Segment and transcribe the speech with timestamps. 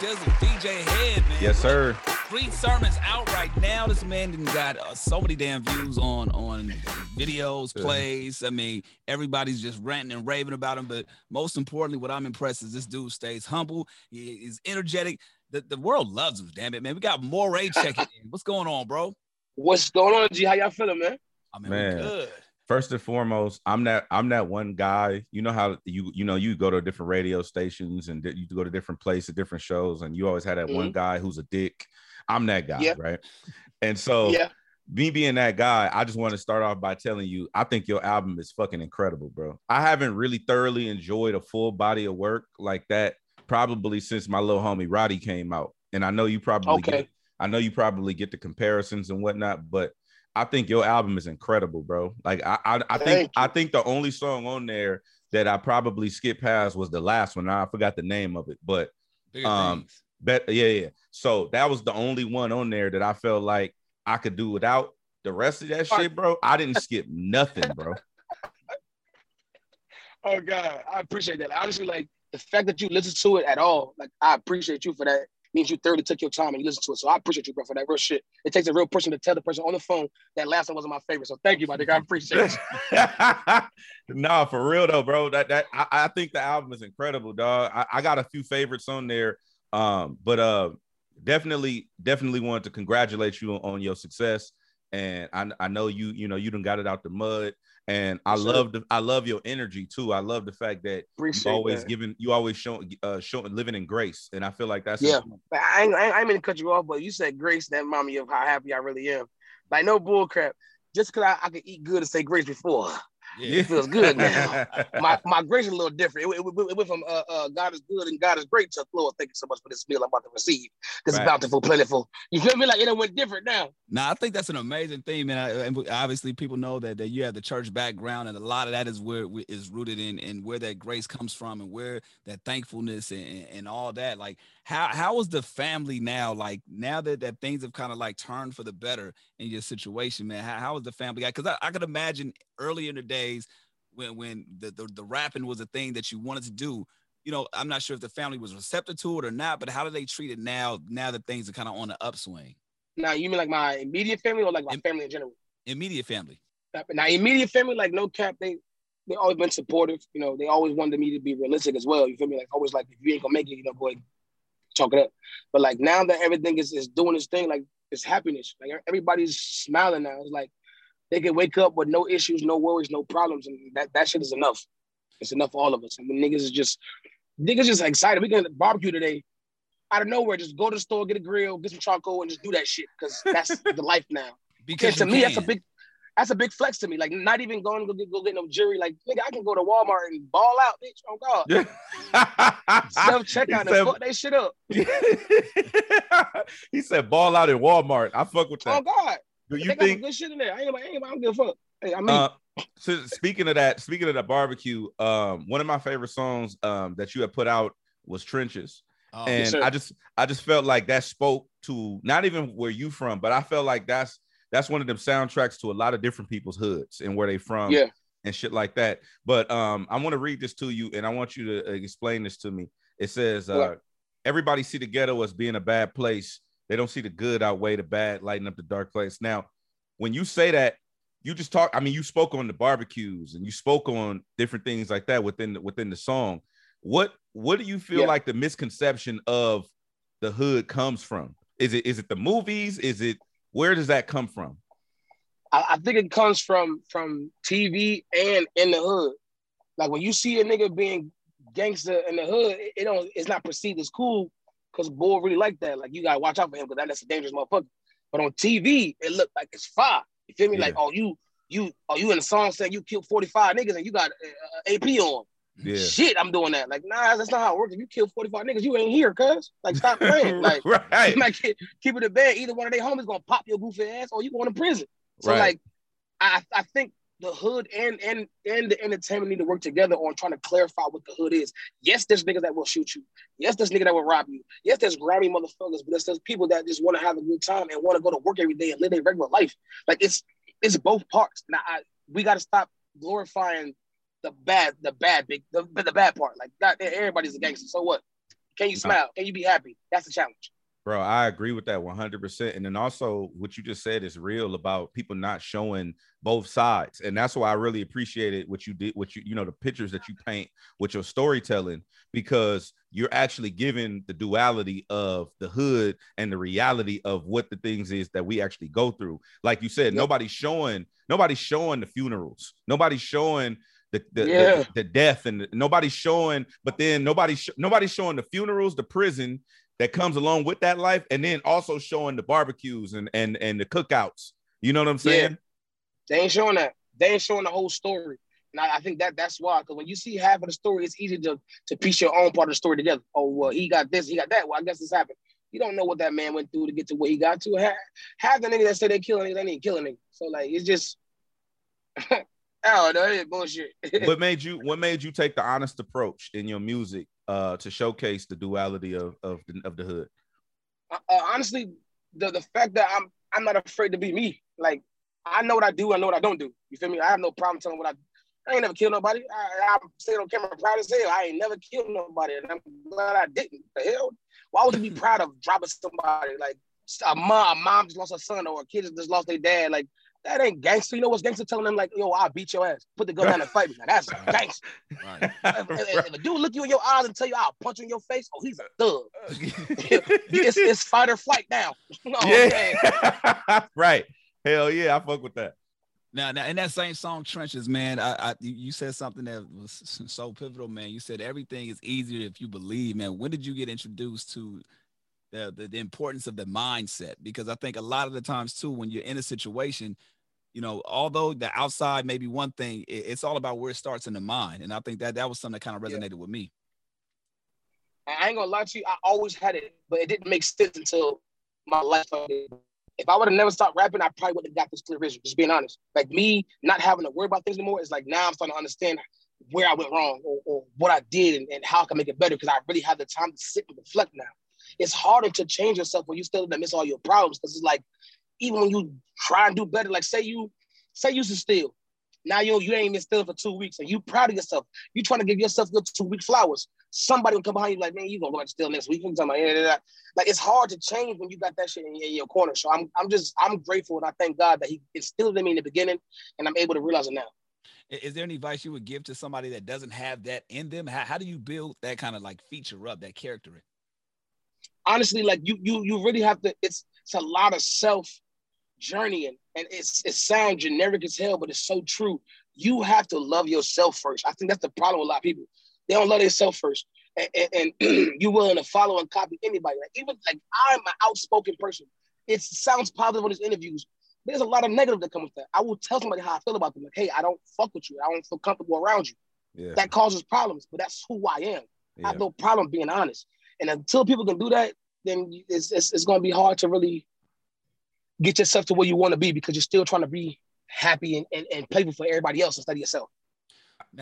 [0.00, 1.38] Dizzle, DJ Hed, man.
[1.40, 1.96] Yes, sir.
[2.26, 3.86] Street sermons out right now.
[3.86, 6.72] This man done got uh, so many damn views on on
[7.16, 7.82] videos, Yeah.
[7.82, 8.42] plays.
[8.42, 10.86] I mean, everybody's just ranting and raving about him.
[10.86, 13.86] But most importantly, what I'm impressed is this dude stays humble.
[14.10, 15.20] He is energetic.
[15.50, 16.50] The, the world loves him.
[16.54, 16.94] Damn it, man.
[16.94, 18.30] We got Morray checking in.
[18.30, 19.14] What's going on, bro?
[19.54, 20.44] What's going on, G?
[20.44, 21.16] How y'all feeling, man?
[21.54, 21.96] I mean, Man.
[21.96, 22.28] we good.
[22.66, 25.24] First and foremost, I'm that I'm that one guy.
[25.30, 28.64] You know how you you know you go to different radio stations and you go
[28.64, 30.92] to different places, different shows, and you always had that one mm-hmm.
[30.92, 31.84] guy who's a dick.
[32.26, 32.94] I'm that guy, Yeah.
[32.96, 33.18] right?
[33.82, 34.48] And so Yeah.
[34.90, 37.86] me being that guy, I just want to start off by telling you, I think
[37.86, 39.60] your album is fucking incredible, bro.
[39.68, 44.38] I haven't really thoroughly enjoyed a full body of work like that probably since my
[44.38, 45.74] little homie Roddy came out.
[45.92, 46.90] And I know you probably Okay.
[47.02, 49.92] get, I know you probably get the comparisons and whatnot, but
[50.36, 52.14] I think your album is incredible, bro.
[52.24, 55.56] Like I I, I think Thank I think the only song on there that I
[55.56, 57.48] probably skipped past was the last one.
[57.48, 58.90] I forgot the name of it, but
[59.32, 60.02] Bigger Um, things.
[60.20, 60.88] Bet yeah, yeah.
[61.10, 63.74] So that was the only one on there that I felt like
[64.06, 64.94] I could do without.
[65.24, 67.94] The rest of that shit, bro, I didn't skip nothing, bro.
[70.26, 71.50] Oh God, I appreciate that.
[71.54, 74.94] Honestly, like the fact that you listen to it at all, like I appreciate you
[74.94, 75.26] for that.
[75.54, 76.98] Means you thoroughly took your time and you listened to it.
[76.98, 78.22] So I appreciate you, bro, for that real shit.
[78.44, 80.74] It takes a real person to tell the person on the phone that last one
[80.74, 81.28] wasn't my favorite.
[81.28, 81.90] So thank you, my nigga.
[81.90, 82.58] I appreciate
[82.92, 83.64] it.
[84.08, 85.30] nah, for real though, bro.
[85.30, 87.70] That that I, I think the album is incredible, dog.
[87.74, 89.38] I, I got a few favorites on there.
[89.72, 90.70] Um, but uh
[91.22, 94.52] definitely, definitely wanted to congratulate you on, on your success.
[94.92, 97.54] And I, I know you, you know, you done got it out the mud.
[97.86, 98.42] And I sir.
[98.42, 100.12] love the I love your energy too.
[100.12, 101.88] I love the fact that Appreciate you always that.
[101.88, 104.30] giving you always showing uh showing living in grace.
[104.32, 105.20] And I feel like that's Yeah.
[105.50, 107.84] Like, I ain't, I ain't, mean to cut you off, but you said grace, that
[107.84, 109.26] me of how happy I really am.
[109.70, 110.56] Like no bull crap.
[110.94, 112.90] Just because I, I could eat good and say grace before,
[113.38, 113.60] Yeah.
[113.60, 114.66] it feels good now.
[115.00, 116.28] my my grace is a little different.
[116.28, 118.70] It, it, it- it went from uh, uh, God is good and God is great
[118.72, 120.68] to Lord, thank you so much for this meal I'm about to receive.
[121.04, 121.26] This Right.
[121.26, 122.08] bountiful, plentiful.
[122.30, 122.66] You feel me?
[122.66, 123.70] Like it went different now.
[123.90, 125.38] Now, I think that's an amazing thing, man.
[125.38, 128.66] I, and obviously, people know that, that you have the church background, and a lot
[128.66, 131.70] of that is where it is rooted in, and where that grace comes from, and
[131.70, 134.18] where that thankfulness and, and, and all that.
[134.18, 136.32] Like, how how is the family now?
[136.32, 139.60] Like now that that things have kind of like turned for the better in your
[139.60, 140.42] situation, man.
[140.42, 141.24] How, how is the family?
[141.24, 143.46] Because I, I could imagine earlier in the days
[143.94, 146.84] when when the, the the rapping was a thing that you wanted to do.
[147.24, 149.70] You know, I'm not sure if the family was receptive to it or not, but
[149.70, 150.78] how do they treat it now?
[150.88, 152.54] Now that things are kind of on the upswing.
[152.96, 155.32] Now you mean like my immediate family or like my Im- family in general?
[155.66, 156.40] Immediate family.
[156.90, 158.56] Now immediate family, like no cap, they
[159.06, 160.00] they always been supportive.
[160.12, 162.08] You know, they always wanted me to be realistic as well.
[162.08, 162.36] You feel me?
[162.36, 164.02] Like always like if you ain't gonna make it, you know, go ahead,
[164.74, 165.10] chalk it up.
[165.52, 168.54] But like now that everything is, is doing its thing, like it's happiness.
[168.60, 170.20] Like everybody's smiling now.
[170.20, 170.50] It's like
[171.14, 174.20] they can wake up with no issues, no worries, no problems, and that, that shit
[174.20, 174.60] is enough.
[175.20, 175.96] It's enough for all of us.
[176.00, 176.80] I mean, niggas is just
[177.40, 178.20] niggas just excited.
[178.20, 179.22] We can barbecue today.
[179.92, 182.30] Out of nowhere, just go to the store, get a grill, get some charcoal, and
[182.30, 184.30] just do that shit because that's the life now.
[184.66, 185.62] Because to me, that's a big
[186.16, 186.96] that's a big flex to me.
[186.96, 188.78] Like not even going to go get, go get no jury.
[188.78, 191.00] Like nigga, I can go to Walmart and ball out, bitch.
[191.08, 191.44] Oh God,
[192.90, 194.56] self checkout and fuck that shit up.
[196.72, 198.10] he said ball out at Walmart.
[198.14, 198.82] I fuck with oh, that.
[198.84, 199.04] Oh.
[199.04, 199.18] God,
[199.50, 200.54] Do they you got some think good shit in there.
[200.54, 201.56] I ain't, I ain't, I don't give a fuck.
[201.80, 202.28] Hey, I mean, uh
[202.78, 206.94] so speaking of that, speaking of that barbecue, um, one of my favorite songs um
[206.98, 207.72] that you have put out
[208.06, 208.82] was Trenches.
[209.12, 209.62] Oh, and sir.
[209.62, 213.32] I just I just felt like that spoke to not even where you from, but
[213.32, 214.18] I felt like that's
[214.52, 217.38] that's one of them soundtracks to a lot of different people's hoods and where they
[217.38, 217.86] from Yeah.
[218.24, 219.00] and shit like that.
[219.24, 221.72] But um I want to read this to you and I want you to uh,
[221.72, 222.68] explain this to me.
[222.98, 223.76] It says uh
[224.24, 226.40] everybody see the ghetto as being a bad place.
[226.68, 229.18] They don't see the good outweigh the bad, lighting up the dark place.
[229.20, 229.46] Now,
[229.98, 230.76] when you say that,
[231.22, 231.70] you just talk.
[231.74, 235.24] I mean, you spoke on the barbecues and you spoke on different things like that
[235.24, 236.40] within the, within the song.
[236.80, 238.06] What what do you feel Yeah.
[238.06, 239.66] like the misconception of
[240.20, 241.34] the hood comes from?
[241.58, 242.78] Is it is it the movies?
[242.78, 243.18] Is it
[243.52, 244.58] where does that come from?
[245.50, 249.14] I, I think it comes from from TV and in the hood.
[249.78, 251.10] Like when you see a nigga being
[251.54, 254.30] gangster in the hood, it, it don't it's not perceived as cool
[254.74, 255.78] because Bull really like that.
[255.78, 257.66] Like you gotta watch out for him because that's a dangerous motherfucker.
[258.12, 260.02] But on TV, it looked like it's fire.
[260.28, 260.58] You feel me?
[260.58, 260.66] Yeah.
[260.66, 261.16] Like, oh, you
[261.48, 264.72] you oh you in a song saying you killed 45 niggas and you got uh,
[264.72, 265.24] AP on.
[265.62, 265.76] Yeah.
[265.76, 266.68] Shit, I'm doing that.
[266.68, 267.72] Like, nah, that's not how it works.
[267.72, 269.52] If you kill 45 niggas, you ain't here, cuz.
[269.62, 270.42] Like, stop playing.
[270.42, 271.16] Like, right.
[271.16, 272.36] like keep, keep it in bed.
[272.36, 274.86] Either one of their homies gonna pop your goofy ass or you going to prison.
[275.20, 275.38] So, right.
[275.38, 275.60] like,
[276.20, 280.14] I, I think the hood and and and the entertainment need to work together on
[280.14, 281.52] trying to clarify what the hood is.
[281.80, 283.02] Yes, there's niggas that will shoot you.
[283.38, 284.42] Yes, there's niggas that will rob you.
[284.64, 287.40] Yes, there's grimy motherfuckers, but there's, there's people that just want to have a good
[287.40, 289.54] time and want to go to work every day and live their regular life.
[289.86, 290.22] Like it's
[290.60, 291.44] it's both parts.
[291.48, 291.80] Now I,
[292.12, 292.68] we got to stop
[293.00, 293.74] glorifying
[294.22, 296.36] the bad, the bad big, the, the bad part.
[296.38, 297.68] Like not everybody's a gangster.
[297.68, 298.00] So what?
[298.58, 299.10] Can you smile?
[299.16, 299.76] Can you be happy?
[299.90, 300.50] That's the challenge.
[300.84, 302.54] Bro, I agree with that 100%.
[302.54, 307.00] And then also, what you just said is real about people not showing both sides.
[307.00, 309.92] And that's why I really appreciated what you did, what you, you know, the pictures
[309.92, 311.82] that you paint with your storytelling,
[312.12, 317.56] because you're actually giving the duality of the hood and the reality of what the
[317.56, 319.20] things is that we actually go through.
[319.42, 319.94] Like you said, yep.
[319.94, 323.56] nobody's showing, nobody's showing the funerals, nobody's showing
[323.90, 324.54] the the, yeah.
[324.56, 328.82] the, the, death and nobody's showing but then nobody sh- nobody's showing the funerals the
[328.82, 329.38] prison
[329.78, 333.60] that comes along with that life, and then also showing the barbecues and and and
[333.60, 334.32] the cookouts.
[334.62, 335.32] You know what I'm saying?
[335.32, 335.36] Yeah.
[336.08, 336.74] They ain't showing that.
[336.98, 338.18] They ain't showing the whole story.
[338.52, 340.84] And I, I think that that's why, because when you see half of the story,
[340.84, 343.02] it's easy to to piece your own part of the story together.
[343.14, 344.48] Oh, well, he got this, he got that.
[344.48, 345.18] Well, I guess this happened.
[345.50, 347.54] You don't know what that man went through to get to where he got to.
[347.56, 347.74] Half,
[348.18, 349.98] half the niggas that say they killing niggas, they ain't killing niggas.
[350.12, 350.96] So like, it's just.
[352.66, 353.72] Oh, no, it bullshit.
[354.04, 357.70] what made you what made you take the honest approach in your music uh, to
[357.70, 360.08] showcase the duality of of the, of the hood?
[360.90, 361.72] Uh, uh, honestly,
[362.14, 364.42] the the fact that I'm I'm not afraid to be me.
[364.58, 364.82] Like
[365.26, 366.52] I know what I do, I know what I don't do.
[366.70, 367.00] You feel me?
[367.00, 367.92] I have no problem telling what I.
[368.46, 369.20] I ain't never killed nobody.
[369.20, 371.10] I, I'm saying on camera, proud as hell.
[371.10, 372.60] I ain't never killed nobody, and I'm
[372.90, 373.62] glad I didn't.
[373.74, 374.10] The hell?
[374.50, 376.32] Why would you be proud of dropping somebody?
[376.38, 376.58] Like
[377.06, 379.72] a mom, a mom just lost her son, or a kid just lost their dad.
[379.72, 379.86] Like
[380.24, 380.96] that ain't gangster.
[380.96, 381.44] You know what's gangster?
[381.44, 382.86] Telling them like, yo, I'll beat your ass.
[382.96, 383.76] Put the gun down and fight me.
[383.78, 384.66] Now that's gangster.
[385.04, 385.30] Right.
[385.44, 387.78] If, if, if, a dude look you in your eyes and tell you I'll punch
[387.78, 389.02] you in your face, oh, he's a thug.
[389.28, 391.72] it's, it's fight or flight now.
[392.06, 393.66] Oh, yeah.
[393.74, 394.04] right.
[394.44, 395.54] Hell yeah, I fuck with that.
[396.14, 400.04] Now, now, in that same song, Trenches, man, I, I, you said something that was
[400.06, 400.90] so pivotal, man.
[400.90, 403.18] You said everything is easier if you believe, man.
[403.18, 404.62] When did you get introduced to
[405.32, 407.14] the, the, the importance of the mindset?
[407.20, 409.96] Because I think a lot of the times too, when you're in a situation,
[410.54, 413.76] you know, although the outside may be one thing, it, it's all about where it
[413.76, 414.62] starts in the mind.
[414.62, 416.16] And I think that that was something that kind of resonated yeah.
[416.16, 416.52] with me.
[418.06, 420.76] I ain't gonna lie to you, I always had it, but it didn't make sense
[420.76, 421.20] until
[421.66, 422.06] my life.
[422.96, 425.20] If I would have never stopped rapping, I probably would have got this clear vision.
[425.24, 428.28] Just being honest, like me not having to worry about things anymore is like now
[428.28, 429.00] I'm starting to understand
[429.50, 432.08] where I went wrong or, or what I did and, and, how I can make
[432.08, 434.24] it better because I really have the time to sit and reflect now.
[434.78, 437.38] It's harder to change yourself when you still in the midst of all your problems
[437.38, 437.82] because it's like
[438.40, 440.50] even when you try and do better, like say you
[440.92, 441.74] say you used to steal.
[442.24, 444.66] Now you you ain't been stealing for two weeks and you proud of yourself.
[444.94, 446.68] You trying to give yourself your two week flowers.
[446.90, 449.02] Somebody will come behind you like, man, you gonna go back to steal next week.
[449.04, 449.80] You talking about,
[450.16, 452.54] like it's hard to change when you got that shit in, in your corner.
[452.54, 455.50] So I'm I'm just I'm grateful and I thank God that He instilled in me
[455.50, 455.98] in the beginning
[456.38, 457.26] and I'm able to realize it now.
[457.90, 460.86] Is there any advice you would give to somebody that doesn't have that in them?
[460.86, 463.62] How, how do you build that kind of like feature up, that character?
[464.86, 466.54] Honestly, like you you you really have to.
[466.62, 468.08] It's it's a lot of self
[468.78, 469.36] journeying.
[469.56, 472.20] And it's it sounds generic as hell, but it's so true.
[472.54, 474.26] You have to love yourself first.
[474.26, 475.44] I think that's the problem with a lot of people.
[475.88, 476.86] They don't love themselves first.
[477.16, 479.76] And, and, and you willing to follow and copy anybody.
[479.80, 480.38] Like even like
[480.68, 481.86] I'm an outspoken person.
[482.26, 483.86] It sounds positive on these interviews.
[484.26, 485.46] There's a lot of negative that comes with that.
[485.52, 486.84] I will tell somebody how I feel about them.
[486.84, 487.98] Like, hey, I don't fuck with you.
[488.02, 489.14] I don't feel comfortable around you.
[489.54, 489.74] Yeah.
[489.74, 491.62] That causes problems, but that's who I am.
[491.96, 492.06] Yeah.
[492.06, 493.26] I have no problem being honest.
[493.60, 494.72] And until people can do that,
[495.04, 497.06] then it's, it's, it's going to be hard to really
[498.22, 501.18] get yourself to where you want to be because you're still trying to be happy
[501.18, 503.10] and, and, and playful for everybody else instead of yourself.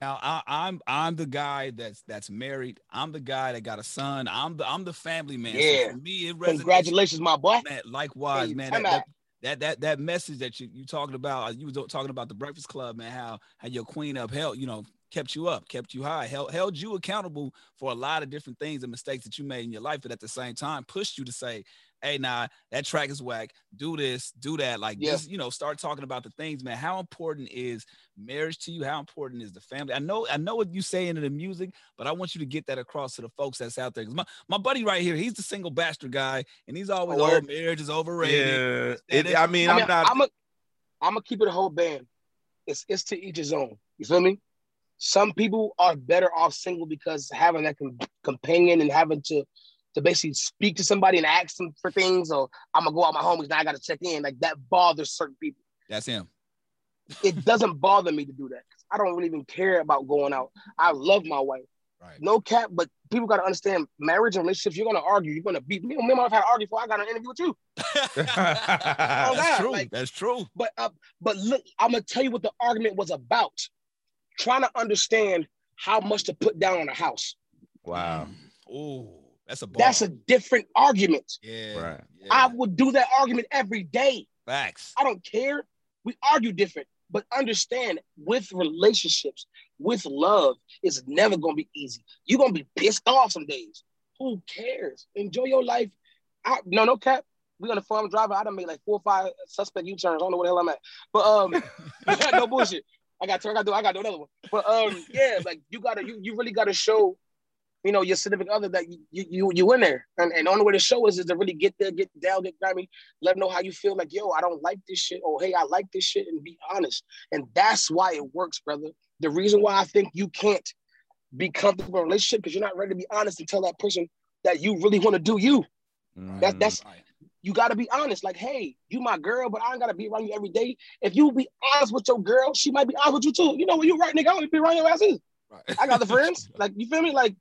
[0.00, 2.80] Now I, am I'm, I'm the guy that's that's married.
[2.90, 4.28] I'm the guy that got a son.
[4.28, 5.54] I'm the I'm the family man.
[5.54, 5.86] Yeah.
[5.86, 6.46] So for me, it resonates.
[6.56, 7.60] Congratulations, my boy.
[7.68, 8.70] Man, likewise, hey, man.
[8.70, 9.04] That, that,
[9.42, 12.34] that, that that message that you you talking about, uh, you was talking about the
[12.34, 13.10] Breakfast Club, man.
[13.10, 16.76] How how your queen upheld, you know, kept you up, kept you high, held held
[16.76, 19.82] you accountable for a lot of different things and mistakes that you made in your
[19.82, 21.64] life, but at the same time pushed you to say,
[22.02, 23.52] hey, nah, that track is whack.
[23.74, 24.80] Do this, do that.
[24.80, 25.12] Like, yeah.
[25.12, 26.76] just, you know, start talking about the things, man.
[26.76, 27.86] How important is
[28.18, 28.84] marriage to you?
[28.84, 29.94] How important is the family?
[29.94, 32.46] I know, I know what you say into the music, but I want you to
[32.46, 34.04] get that across to the folks that's out there.
[34.04, 37.30] Cause my, my buddy right here, he's the single bastard guy, and he's always, oh,
[37.30, 38.98] oh marriage is overrated.
[39.08, 39.18] Yeah.
[39.18, 40.10] It, I mean, I am not.
[40.10, 40.28] I'm a,
[41.00, 42.06] I'm gonna keep it a whole band.
[42.66, 43.76] It's it's to each his own.
[43.98, 44.38] You feel me?
[44.98, 49.44] Some people are better off single because having that com- companion and having to
[49.94, 53.14] to basically speak to somebody and ask them for things, or I'm gonna go out
[53.14, 54.22] my homies now I gotta check in.
[54.22, 55.62] Like that bothers certain people.
[55.88, 56.28] That's him.
[57.22, 58.62] It doesn't bother me to do that.
[58.90, 60.50] I don't really even care about going out.
[60.78, 61.62] I love my wife.
[62.00, 62.20] Right.
[62.20, 64.76] No cap, but people gotta understand marriage and relationships.
[64.76, 65.32] You're gonna argue.
[65.32, 65.94] You're gonna beat me.
[65.96, 67.56] Me and my wife had to argue before I got an interview with you.
[68.14, 69.72] That's God, true.
[69.72, 70.46] like- That's true.
[70.56, 70.88] But uh,
[71.20, 73.52] but look, I'm gonna tell you what the argument was about.
[74.38, 75.46] Trying to understand
[75.76, 77.36] how much to put down on a house.
[77.84, 78.26] wow.
[78.72, 79.86] Oh, that's a bar.
[79.86, 81.38] That's a different argument.
[81.42, 81.78] yeah.
[81.80, 82.00] Right.
[82.18, 82.28] yeah.
[82.30, 84.26] I would do that argument every day.
[84.46, 84.92] Facts.
[84.98, 85.64] I don't care.
[86.04, 89.46] We argue different, but understand with relationships,
[89.78, 92.04] with love, it's never gonna be easy.
[92.24, 93.84] You're gonna be pissed off some days.
[94.18, 95.06] Who cares?
[95.14, 95.90] Enjoy your life.
[96.44, 97.24] I, no, no cap.
[97.58, 98.36] We on the farm driving.
[98.36, 100.16] I done made like four or five suspect U-turns.
[100.16, 100.78] I don't know where the hell I'm at.
[101.12, 101.62] But um
[102.32, 102.84] no bullshit.
[103.22, 104.28] I got to I got to I got to do another one.
[104.50, 107.16] But um yeah, like you gotta you you really gotta show
[107.84, 110.06] you know, your significant other that you you you, you in there.
[110.18, 112.42] And, and the only way to show is, is to really get there, get down,
[112.42, 112.88] get grimy,
[113.20, 115.52] let them know how you feel like, yo, I don't like this shit, or hey,
[115.54, 117.04] I like this shit, and be honest.
[117.32, 118.88] And that's why it works, brother.
[119.20, 120.68] The reason why I think you can't
[121.36, 123.78] be comfortable in a relationship because you're not ready to be honest and tell that
[123.78, 124.08] person
[124.44, 125.64] that you really want to do you.
[126.40, 126.60] That, Mm.
[126.60, 126.82] that's
[127.44, 128.22] you got to be honest.
[128.22, 130.76] Like, hey, you my girl, but I ain't gotta be around you every day.
[131.00, 133.56] If you be honest with your girl, she might be honest with you too.
[133.58, 133.86] You know what?
[133.86, 134.28] You right, nigga.
[134.28, 135.02] I to be around your ass.
[135.02, 135.18] either.
[135.50, 135.62] Right.
[135.80, 136.50] I got the friends.
[136.58, 137.10] Like, you feel me?
[137.12, 137.34] Like,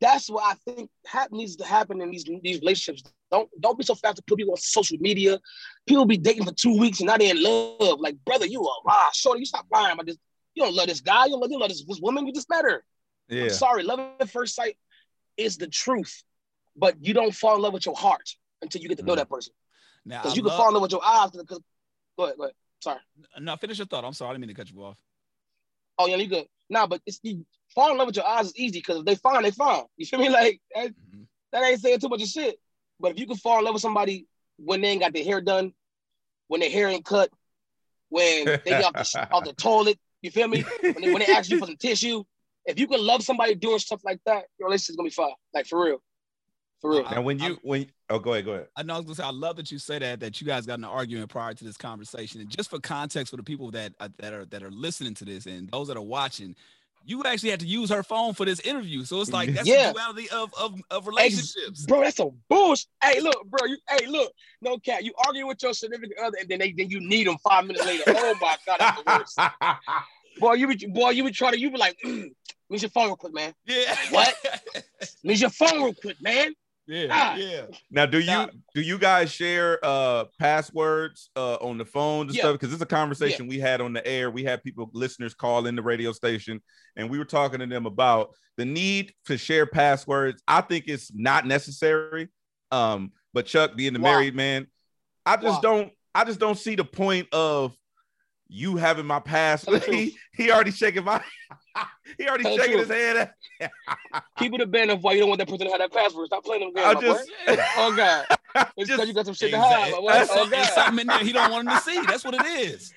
[0.00, 3.02] that's what I think hap- needs to happen in these these relationships.
[3.30, 5.40] Don't don't be so fast to put people on social media.
[5.86, 7.98] People be dating for two weeks and now they in love.
[8.00, 9.10] Like, brother, you a lie.
[9.14, 10.16] Shorty, you stop lying about this.
[10.54, 11.24] You don't love this guy.
[11.26, 12.26] You don't love, you love this, this woman.
[12.26, 12.84] You just met her.
[13.28, 13.44] Yeah.
[13.44, 13.82] I'm sorry.
[13.82, 14.76] Love at first sight
[15.36, 16.22] is the truth,
[16.76, 18.28] but you don't fall in love with your heart
[18.62, 19.16] until you get to know Mm.
[19.16, 19.52] that person.
[20.04, 21.30] Now, Because you can fall in love with your eyes.
[21.30, 21.60] Because
[22.16, 22.54] go ahead, go ahead.
[22.80, 23.00] Sorry.
[23.40, 24.04] No, finish your thought.
[24.04, 24.30] I'm sorry.
[24.30, 24.98] I didn't mean to cut you off.
[25.98, 26.46] Oh yeah, you good.
[26.68, 27.44] Nah, but it's you
[27.76, 29.84] fall in love with your eyes is easy because if they fine, they fine.
[29.96, 30.28] You feel me?
[30.40, 31.26] Like that, Mhm.
[31.52, 32.58] that ain't saying too much of shit.
[32.98, 34.26] But if you can fall in love with somebody
[34.58, 35.72] when they ain't got their hair done,
[36.48, 37.30] when their hair ain't cut,
[38.08, 40.64] when they get off the off the toilet, you feel me?
[40.80, 42.24] When they, when they ask you for some tissue,
[42.64, 45.32] if you can love somebody doing stuff like that, your relationship's gonna be fine.
[45.52, 45.98] Like for real,
[46.80, 47.02] for real.
[47.04, 48.68] Now, when you when oh, go ahead, go ahead.
[48.76, 48.94] I know.
[48.94, 50.20] I was gonna say, I love that you say that.
[50.20, 53.36] That you guys got an argument prior to this conversation, and just for context for
[53.36, 56.02] the people that uh, that are that are listening to this and those that are
[56.02, 56.56] watching,
[57.06, 59.04] you actually had to use her phone for this interview.
[59.04, 59.88] So it's like that's Yeah.
[59.88, 61.86] the duality of of, of relationships.
[61.86, 62.88] Bro, that's a bullshit.
[63.02, 63.66] Hey, look, bro.
[63.66, 64.32] You, hey, look.
[64.60, 65.04] No cat.
[65.04, 67.86] You argue with your significant other, and then they then you need them five minutes
[67.86, 68.02] later.
[68.08, 69.04] Oh my god, that's the
[69.38, 69.38] worst.
[70.38, 71.58] Boy, you be boy, you be trying to.
[71.58, 72.28] You be like, mm,
[72.68, 73.54] use your phone real quick, man.
[73.64, 73.96] Yeah.
[74.10, 74.34] What?
[75.22, 76.52] Use your phone real quick, man.
[76.86, 77.36] Yeah.
[77.36, 77.62] Yeah.
[77.90, 82.42] Now, do you do you guys share uh passwords uh on the phones and Yeah.
[82.42, 82.52] stuff?
[82.60, 84.30] Because it's a conversation we had on the air.
[84.30, 86.62] We had people, listeners, call in the radio station,
[86.96, 90.42] and we were talking to them about the need to share passwords.
[90.48, 92.28] I think it's not necessary.
[92.70, 94.12] Um, but Chuck, being the Why?
[94.12, 94.66] married man,
[95.24, 95.60] I just Why?
[95.62, 95.92] don't.
[96.14, 97.76] I just don't see the point of
[98.48, 99.82] you having my password.
[99.90, 101.22] He, he already shaking my.
[102.18, 103.28] he already Tell shaking his truth.
[103.60, 103.70] head.
[104.38, 106.26] Keep it a band of why you don't want that person to have that password.
[106.26, 107.30] Stop playing them games, I my just.
[107.78, 108.26] Oh god,
[108.76, 109.92] it's just because you got some shit to hide.
[109.92, 110.08] My boy.
[110.30, 112.00] Oh god, something in there he don't want him to see.
[112.06, 112.92] That's what it is.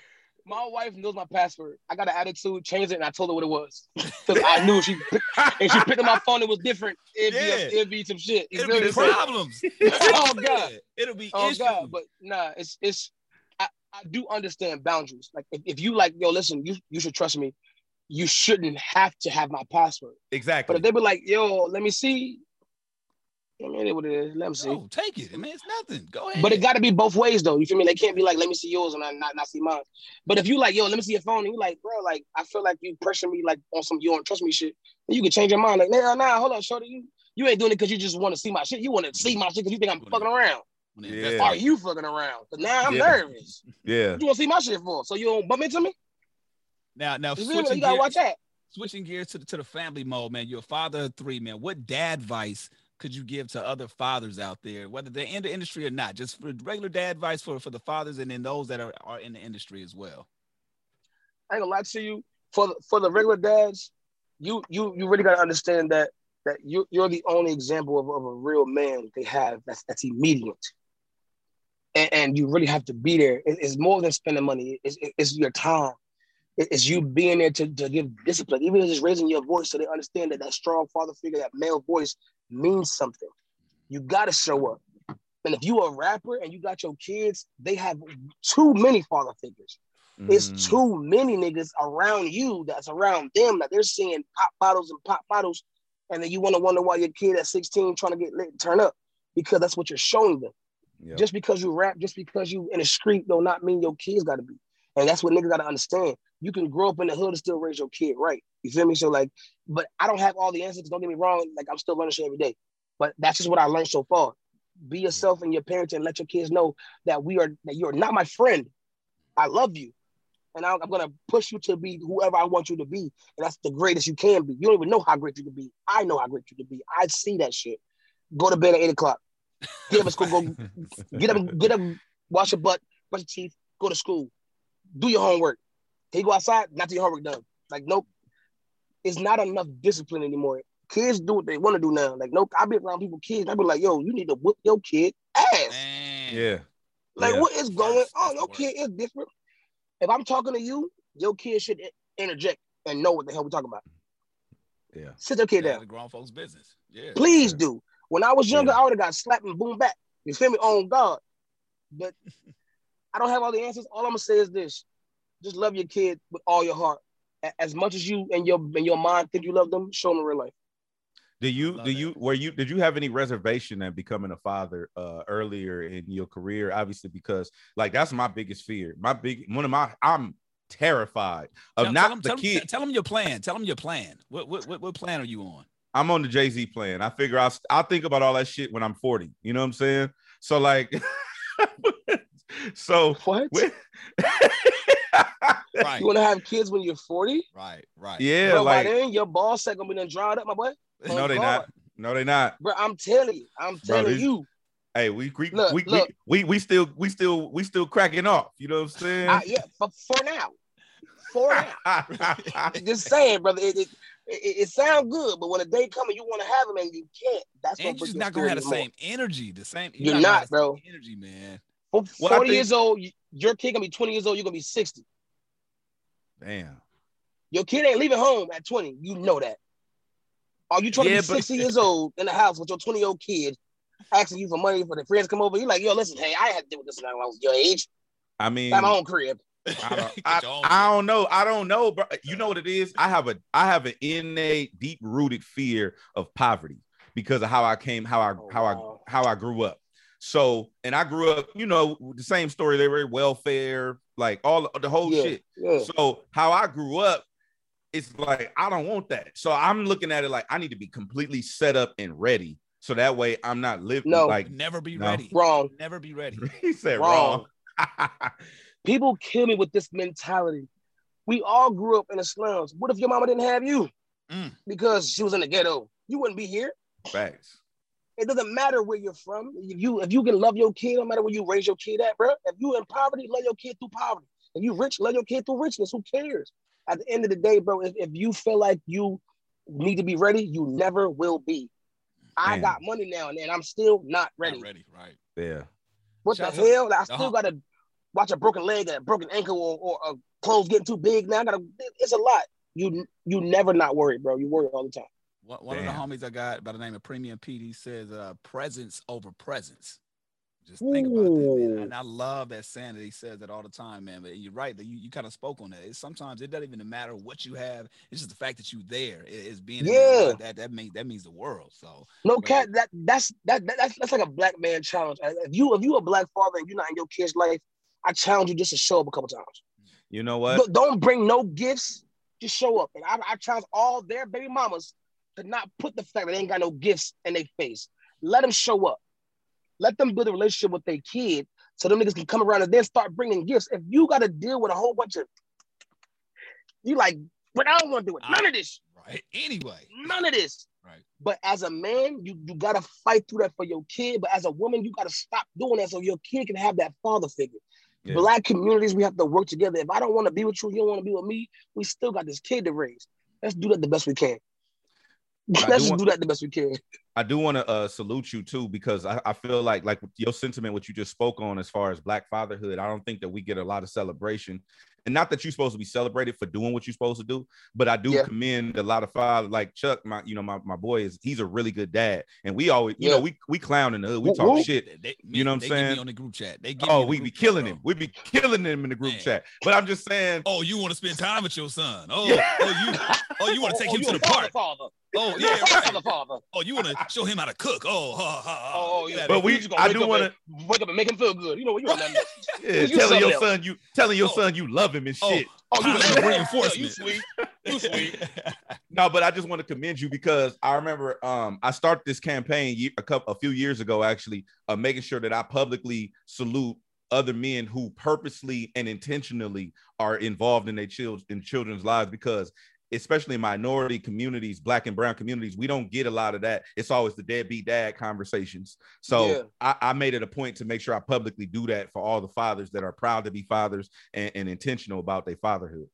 [0.45, 1.77] my wife knows my password.
[1.89, 4.65] I got an attitude, changed it, and I told her what it was because I
[4.65, 4.95] knew she
[5.59, 6.41] and she picked up my phone.
[6.41, 6.97] It was different.
[7.15, 7.55] It'd be, Yeah.
[7.79, 8.47] it'd be some shit.
[8.51, 8.91] You It'll feel be me?
[8.91, 9.61] So- problems.
[9.81, 10.79] Oh, God.
[10.97, 11.59] It'll be Oh issues.
[11.59, 13.11] God, but nah, it's it's
[13.93, 15.29] I, do understand boundaries.
[15.33, 17.53] Like if, if you like, yo, listen, you you should trust me.
[18.07, 20.15] You shouldn't have to have my password.
[20.31, 20.73] Exactly.
[20.73, 22.39] But if they be like, yo, let me see.
[23.63, 24.35] I mean, it what it is.
[24.35, 24.69] Let me see.
[24.69, 25.31] No, take it.
[25.33, 26.07] I mean, it's nothing.
[26.11, 26.41] Go ahead.
[26.41, 27.57] But it got to be both ways though.
[27.57, 27.85] You feel me?
[27.85, 29.81] They can't be like, let me see yours and I not, not see mine.
[30.25, 32.23] But if you like, yo, let me see your phone, and you like, bro, like
[32.35, 34.75] I feel like you pressure me like on some you don't trust me shit.
[35.07, 35.79] Then you can change your mind.
[35.79, 37.03] Like, nah, nah, hold on, shorty, you
[37.35, 38.79] you ain't doing it because you just want to see my shit.
[38.79, 40.61] You want to see my shit because you think I'm fucking around.
[41.01, 41.43] When they Yeah.
[41.43, 42.45] Are you fucking around?
[42.51, 43.05] But now I'm Yeah.
[43.05, 43.63] nervous.
[43.83, 44.11] yeah.
[44.11, 45.05] What you want to see my shit for?
[45.05, 45.93] So you don't bump into me?
[46.95, 48.35] Now, now You switching, You gotta gear- watch that.
[48.69, 50.47] switching gears to the, to the family mode, man.
[50.47, 51.61] You're a father of three, man.
[51.61, 55.51] What dad advice could you give to other fathers out there, whether they're in the
[55.53, 56.15] industry or not?
[56.15, 59.19] Just for regular dad advice for, for the fathers and then those that are, are
[59.19, 60.27] in the industry as well.
[61.49, 62.23] I ain't gonna lie to you.
[62.51, 63.91] For the, for the regular dads,
[64.39, 66.09] you you you really gotta understand that
[66.45, 70.03] that you you're the only example of, of a real man they have that's that's
[70.03, 70.65] immediate.
[71.99, 73.37] And, and you really have to be there.
[73.45, 74.79] It- it's more than spending money.
[74.83, 75.93] It's, it's your time.
[76.57, 79.69] It- It's you being there to, to give discipline, even if it's raising your voice
[79.69, 82.15] so they understand that that strong father figure, that male voice
[82.49, 83.29] means something.
[83.89, 84.81] You gotta show up.
[85.45, 87.97] And if you're a rapper and you got your kids, they have
[88.41, 89.79] too many father figures.
[90.27, 90.69] It's Mm.
[90.69, 95.21] too many niggas around you that's around them that they're seeing pop bottles and pop
[95.29, 95.63] bottles
[96.11, 98.49] and then you want to wonder why your kid at 16 trying to get lit
[98.49, 98.93] and turn up
[99.35, 100.51] because that's what you're showing them.
[101.01, 101.15] Yeah.
[101.15, 104.23] Just because you rap, just because you in the street, do not mean your kids
[104.23, 104.55] got to be.
[104.95, 106.15] And that's what niggas got to understand.
[106.41, 108.43] You can grow up in the hood and still raise your kid right.
[108.63, 108.95] You feel me?
[108.95, 109.29] So like,
[109.67, 110.89] but I don't have all the answers.
[110.89, 111.45] Don't get me wrong.
[111.55, 112.55] Like I'm still learning shit every day.
[112.97, 114.33] But that's just what I learned so far.
[114.87, 116.75] Be yourself and your parents and let your kids know
[117.05, 118.67] that we are that you're not my friend.
[119.37, 119.93] I love you.
[120.55, 122.99] And I'm, I'm gonna push you to be whoever I want you to be.
[122.99, 124.53] And that's the greatest you can be.
[124.53, 125.71] You don't even know how great you can be.
[125.87, 126.81] I know how great you can be.
[126.97, 127.79] I see that shit.
[128.35, 129.19] Go to bed at eight o'clock.
[129.91, 130.55] Get up at school, go
[131.17, 131.81] get up, get up,
[132.29, 134.29] wash your butt, brush your teeth, go to school,
[134.97, 135.57] do your homework.
[136.11, 136.67] Can you go outside?
[136.71, 137.41] Not do your homework done.
[137.69, 138.07] Like, nope.
[139.03, 140.61] It's not enough discipline anymore.
[140.89, 142.15] Kids do what they want to do now.
[142.15, 143.49] Like, nope, I be around people, kids.
[143.49, 145.69] I be like, yo, you need to whip your kid ass.
[145.71, 146.33] Man.
[146.35, 146.59] Yeah.
[147.15, 147.41] Like, Yeah.
[147.41, 148.11] what is going Worse.
[148.15, 148.35] on?
[148.35, 149.29] That's Your kid is different.
[150.01, 151.79] If I'm talking to you, your kid should
[152.17, 153.83] interject and know what the hell we're talking about.
[154.95, 155.11] Yeah.
[155.17, 155.79] Sit your kid Yeah, down.
[155.81, 156.75] the grown folks' business.
[156.89, 157.11] Yeah.
[157.15, 157.57] Please Yeah.
[157.57, 157.83] do.
[158.09, 158.79] When I was younger, Yeah.
[158.79, 159.95] I would have got slapped and boom back.
[160.25, 160.57] You feel me?
[160.57, 161.19] On God.
[161.91, 162.13] But
[163.13, 163.87] I don't have all the answers.
[163.91, 164.85] All I'm gonna say is this:
[165.43, 166.99] just love your kid with all your heart.
[167.57, 170.23] As much as you and your and your mind think you love them, show them
[170.25, 170.53] real life.
[171.41, 171.91] Do you do that.
[171.93, 176.03] you were you did you have any reservation at becoming a father uh earlier in
[176.07, 176.71] your career?
[176.73, 178.93] Obviously, because like that's my biggest fear.
[178.99, 180.35] My big one of my I'm
[180.69, 181.47] terrified
[181.77, 182.69] of Tell- not tell 'em- the tell 'em- kid.
[182.69, 183.39] Tell them your plan.
[183.41, 184.17] Tell them your plan.
[184.27, 185.63] What, what what what plan are you on?
[185.93, 187.01] I'm on the Jay Z plan.
[187.01, 189.31] I figure I'll I'll think about all that shit when I'm 40.
[189.41, 190.09] You know what I'm saying?
[190.39, 190.93] So like,
[192.73, 193.47] so What?
[193.51, 193.73] with-
[195.81, 195.99] Right.
[196.01, 197.43] You want to have kids when you're 40?
[197.55, 197.85] Right.
[197.95, 198.19] Right.
[198.19, 200.71] yeah, Bro, by like then your ball sack gonna be done dried up, my boy.
[201.07, 201.41] no, they God.
[201.41, 201.65] not.
[201.97, 202.59] No, they not.
[202.59, 204.45] Bro, I'm telling you, I'm telling these- you.
[204.95, 206.09] Hey, we we, Look, we, look.
[206.25, 208.47] we we we still we still we still cracking off.
[208.57, 209.29] You know what I'm saying?
[209.29, 210.49] I, yeah, for, for now.
[211.31, 211.53] For
[211.85, 212.71] now.
[212.83, 213.61] Just saying, brother.
[213.61, 213.87] It, it,
[214.29, 216.77] it, it sounds good, but when the day comes and you want to have them
[216.77, 219.51] and you can't, that's And you're just not gonna have the same energy.
[219.51, 219.91] The same.
[219.95, 220.77] You're have not, the same bro.
[220.87, 221.59] Energy, man.
[221.91, 222.99] Well, 40 think- years old,
[223.31, 225.03] your kid gonna be 20 years old, you're gonna be 60.
[226.39, 226.77] Damn.
[227.51, 228.95] Your kid ain't leaving home at 20.
[229.01, 229.57] You know that.
[230.71, 232.77] Are you trying Yeah, to be but- 60 years old in the house with your
[232.77, 233.57] 20 year old kid
[234.13, 235.57] asking you for money for the friends to come over?
[235.57, 237.53] You're like, yo, listen, hey, I had to deal with this when I was your
[237.53, 237.87] age.
[238.39, 239.39] I mean, my own crib.
[239.83, 241.27] I don't, I, your own I don't know.
[241.29, 242.05] I don't know, bro.
[242.23, 242.93] You know what it is?
[242.97, 246.77] I have a I have an innate, deep rooted fear of poverty
[247.15, 249.01] because of how I came, how I Oh, how wow.
[249.07, 249.79] I how I grew up.
[250.21, 252.75] So, and I grew up, you know, the same story.
[252.77, 255.43] They were welfare, like all the whole yeah, shit.
[255.55, 255.79] yeah.
[255.79, 257.23] So how I grew up,
[257.93, 259.29] it's like I don't want that.
[259.35, 262.57] So I'm looking at it like I need to be completely set up and ready.
[262.81, 264.27] So that way I'm not living No.
[264.27, 265.07] like Never be No.
[265.07, 265.29] ready.
[265.33, 265.69] Wrong.
[265.79, 266.37] Never be ready.
[266.61, 267.45] he said Wrong.
[267.79, 268.19] wrong.
[268.85, 270.67] People kill me with this mentality.
[271.25, 272.73] We all grew up in the slums.
[272.77, 273.89] What if your mama didn't have you?
[274.31, 274.51] Mm.
[274.67, 275.89] Because she was in the ghetto.
[276.07, 276.71] You wouldn't be here.
[277.07, 277.59] Facts.
[278.17, 279.53] It doesn't matter where you're from.
[279.57, 282.01] If you if you can love your kid, no matter where you raise your kid
[282.01, 282.29] at, bro.
[282.45, 284.27] If you in poverty, love your kid through poverty.
[284.55, 285.91] If you rich, love your kid through richness.
[285.91, 286.51] Who cares?
[286.89, 289.21] At the end of the day, bro, if, if you feel like you
[289.67, 291.69] need to be ready, you never will be.
[292.35, 293.49] I got money now, and then.
[293.49, 294.57] I'm still not ready.
[294.57, 294.85] Not ready.
[294.93, 295.15] Right.
[295.35, 295.63] Yeah.
[296.23, 296.93] What Shout the out to- hell?
[296.93, 297.29] I still Uh-huh.
[297.29, 297.57] got to
[298.13, 301.27] watch a broken leg, a broken ankle, or, or a clothes getting too big.
[301.29, 301.63] Now I gotta.
[301.99, 302.41] It's a lot.
[302.75, 304.37] You you never not worry, bro.
[304.37, 305.03] You worry all the time.
[305.43, 308.33] One, one of the homies I got by the name of Premium PD says uh,
[308.43, 309.99] presence over presence.
[310.67, 311.79] Just think about that, man.
[311.79, 314.21] And I love that saying that he says that all the time, man.
[314.21, 315.79] But you're right that you, you kind of spoke on that.
[315.83, 317.87] It's, sometimes it doesn't even matter what you have.
[318.11, 319.23] It's just the fact that you're there.
[319.27, 319.93] It- it's being in.
[319.93, 320.33] Yeah.
[320.37, 321.71] that that means that means the world.
[321.73, 322.45] So No Right.
[322.45, 322.71] cat.
[322.73, 325.17] That that's that, that that's that's like a black man challenge.
[325.23, 327.57] If you if you a black father and you're not in your kid's life,
[328.05, 329.45] I challenge you just to show up a couple times.
[330.09, 330.57] You know what?
[330.57, 332.03] Don't- Don't bring no gifts.
[332.41, 332.89] Just show up.
[332.95, 334.93] And I, I challenge all their baby mamas
[335.35, 337.89] to not put the fact that they ain't got no gifts in their face.
[338.21, 338.99] Let them show up.
[339.79, 342.73] Let them build a relationship with their kid so them niggas can come around and
[342.73, 343.67] then start bringing gifts.
[343.71, 345.25] If you got to deal with a whole bunch of,
[346.83, 347.17] you like,
[347.55, 348.23] but I don't want to do it.
[348.29, 348.79] None of this.
[348.97, 349.23] Ah, right.
[349.33, 349.79] Anyway.
[350.05, 350.67] None of this.
[350.85, 350.99] Right.
[351.21, 354.21] But as a man, you, you gotta fight through that for your kid.
[354.21, 356.93] But as a woman, you gotta stop doing that so your kid can have that
[357.03, 357.59] father figure.
[358.03, 358.15] Yeah.
[358.15, 359.77] Black communities, we have to work together.
[359.77, 361.49] If I don't want to be with you, you don't want to be with me.
[361.75, 363.07] We still got this kid to raise.
[363.43, 364.37] Let's do that the best we can.
[365.55, 366.75] I Let's do want- do that the best we can.
[367.15, 370.31] I do want to uh, salute you too because I, I feel like like your
[370.31, 372.79] sentiment, what you just spoke on as far as Black fatherhood.
[372.79, 374.61] I don't think that we get a lot of celebration
[375.05, 377.47] and not that you're supposed to be celebrated for doing what you're supposed to do,
[377.75, 378.23] but I do yeah.
[378.23, 381.39] commend a lot of fathers like Chuck, my you know, my, my boy is he's
[381.39, 382.23] a really good dad.
[382.43, 383.15] And we always, you yeah.
[383.15, 385.01] know, we we clown in the hood, we talk shit.
[385.01, 385.99] They, you know what I'm saying?
[385.99, 386.61] on the group chat.
[386.61, 387.79] They oh, we be killing him.
[387.83, 389.21] We be killing him in the group Man.
[389.21, 389.45] chat.
[389.63, 390.43] But I'm just saying.
[390.45, 392.07] Oh, you want to spend time with your son?
[392.19, 392.43] Oh, yeah.
[392.59, 394.51] oh, you oh, you want to take oh, him to the park?
[394.51, 394.85] Father.
[395.15, 396.03] Oh yeah, right.
[396.03, 396.37] father.
[396.53, 397.83] Oh, you oh, want to show him how to cook?
[397.87, 398.71] Oh, ha, ha, ha.
[398.75, 399.25] oh, oh yeah.
[399.27, 400.33] But we, just I do want to
[400.67, 401.57] wake up and make him feel good.
[401.57, 401.95] You know, what you know
[402.63, 404.35] yeah, telling your son you telling your oh.
[404.35, 405.31] son you love him and oh.
[405.31, 405.47] shit.
[405.71, 406.77] Oh, you reinforcement.
[406.77, 407.21] you sweet.
[407.65, 408.17] You sweet.
[408.89, 412.19] no, but I just want to commend you because I remember um I started this
[412.19, 416.77] campaign a couple a few years ago actually, uh, making sure that I publicly salute
[417.11, 422.51] other men who purposely and intentionally are involved in their children in children's lives because
[422.91, 426.63] especially minority communities, black and brown communities, we don't get a lot of that.
[426.75, 428.77] It's always the deadbeat dad conversations.
[429.01, 429.41] So yeah.
[429.61, 432.21] I, I, made it a point to make sure I publicly do that for all
[432.21, 435.87] the fathers that are proud to be fathers and, and intentional about their fatherhood.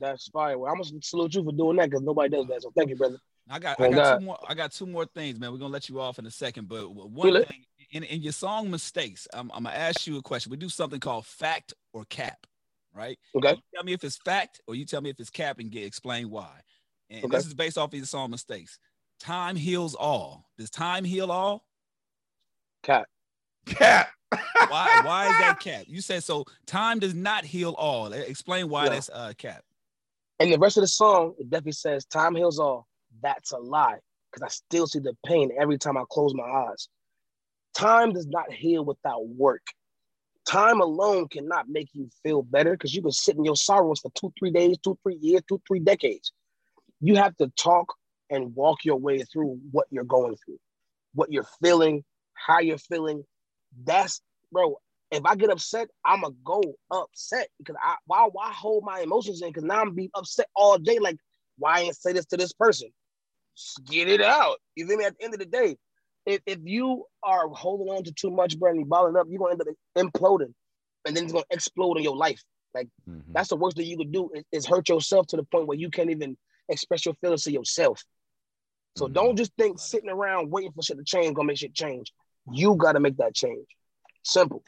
[0.00, 0.58] That's fine.
[0.58, 2.62] Well, I'm gonna salute you for doing that because nobody does that.
[2.62, 3.18] So thank you, brother.
[3.48, 4.38] I got, I got two more.
[4.48, 5.52] I got two more things, man.
[5.52, 7.44] We're gonna let you off in a second, but one really?
[7.44, 10.50] thing in, in your song mistakes, I'm, I'm gonna ask you a question.
[10.50, 12.46] We do something called fact or cap
[12.94, 13.18] right?
[13.36, 13.50] Okay.
[13.50, 15.84] You tell me if it's fact or you tell me if it's cap and get
[15.84, 16.60] explain why.
[17.10, 17.36] And okay.
[17.36, 18.78] this is based off of your song mistakes.
[19.20, 20.46] Time heals all.
[20.58, 21.64] Does time heal all?
[22.82, 23.06] Cap.
[23.66, 24.08] Cap.
[24.30, 25.84] why why is that cap?
[25.86, 28.12] You said so time does not heal all.
[28.12, 28.90] Explain why yeah.
[28.90, 29.64] that's uh cap.
[30.40, 32.86] And the rest of the song, it definitely says time heals all.
[33.22, 33.98] That's a lie.
[34.32, 36.88] Because I still see the pain every time I close my eyes.
[37.76, 39.62] Time does not heal without work.
[40.46, 44.10] Time alone cannot make you feel better because you can sit in your sorrows for
[44.14, 46.32] two, three days, two, three years, two, three decades.
[47.00, 47.94] You have to talk
[48.30, 50.58] and walk your way through what you're going through,
[51.14, 52.04] what you're feeling,
[52.34, 53.24] how you're feeling.
[53.84, 54.20] That's
[54.52, 54.78] bro.
[55.10, 59.48] If I get upset, I'ma go upset because I why why hold my emotions in?
[59.48, 60.98] Because now I'm be upset all day.
[60.98, 61.18] Like,
[61.58, 62.88] why ain't say this to this person?
[63.56, 64.56] Just get it out.
[64.74, 65.04] You feel me?
[65.04, 65.76] At the end of the day,
[66.26, 69.38] if, if you are holding on to too much, bro, and you balling up, you're
[69.38, 70.52] gonna end up imploding,
[71.06, 72.42] and then it's gonna explode in your life.
[72.74, 73.32] Like mm-hmm.
[73.32, 75.78] that's the worst thing you could do is, is, hurt yourself to the point where
[75.78, 76.36] you can't even
[76.68, 78.02] express your feelings to yourself.
[78.96, 79.14] So mm-hmm.
[79.14, 82.12] don't just think sitting around waiting for shit to change gonna make shit change.
[82.50, 83.66] You gotta make that change.
[84.22, 84.62] Simple.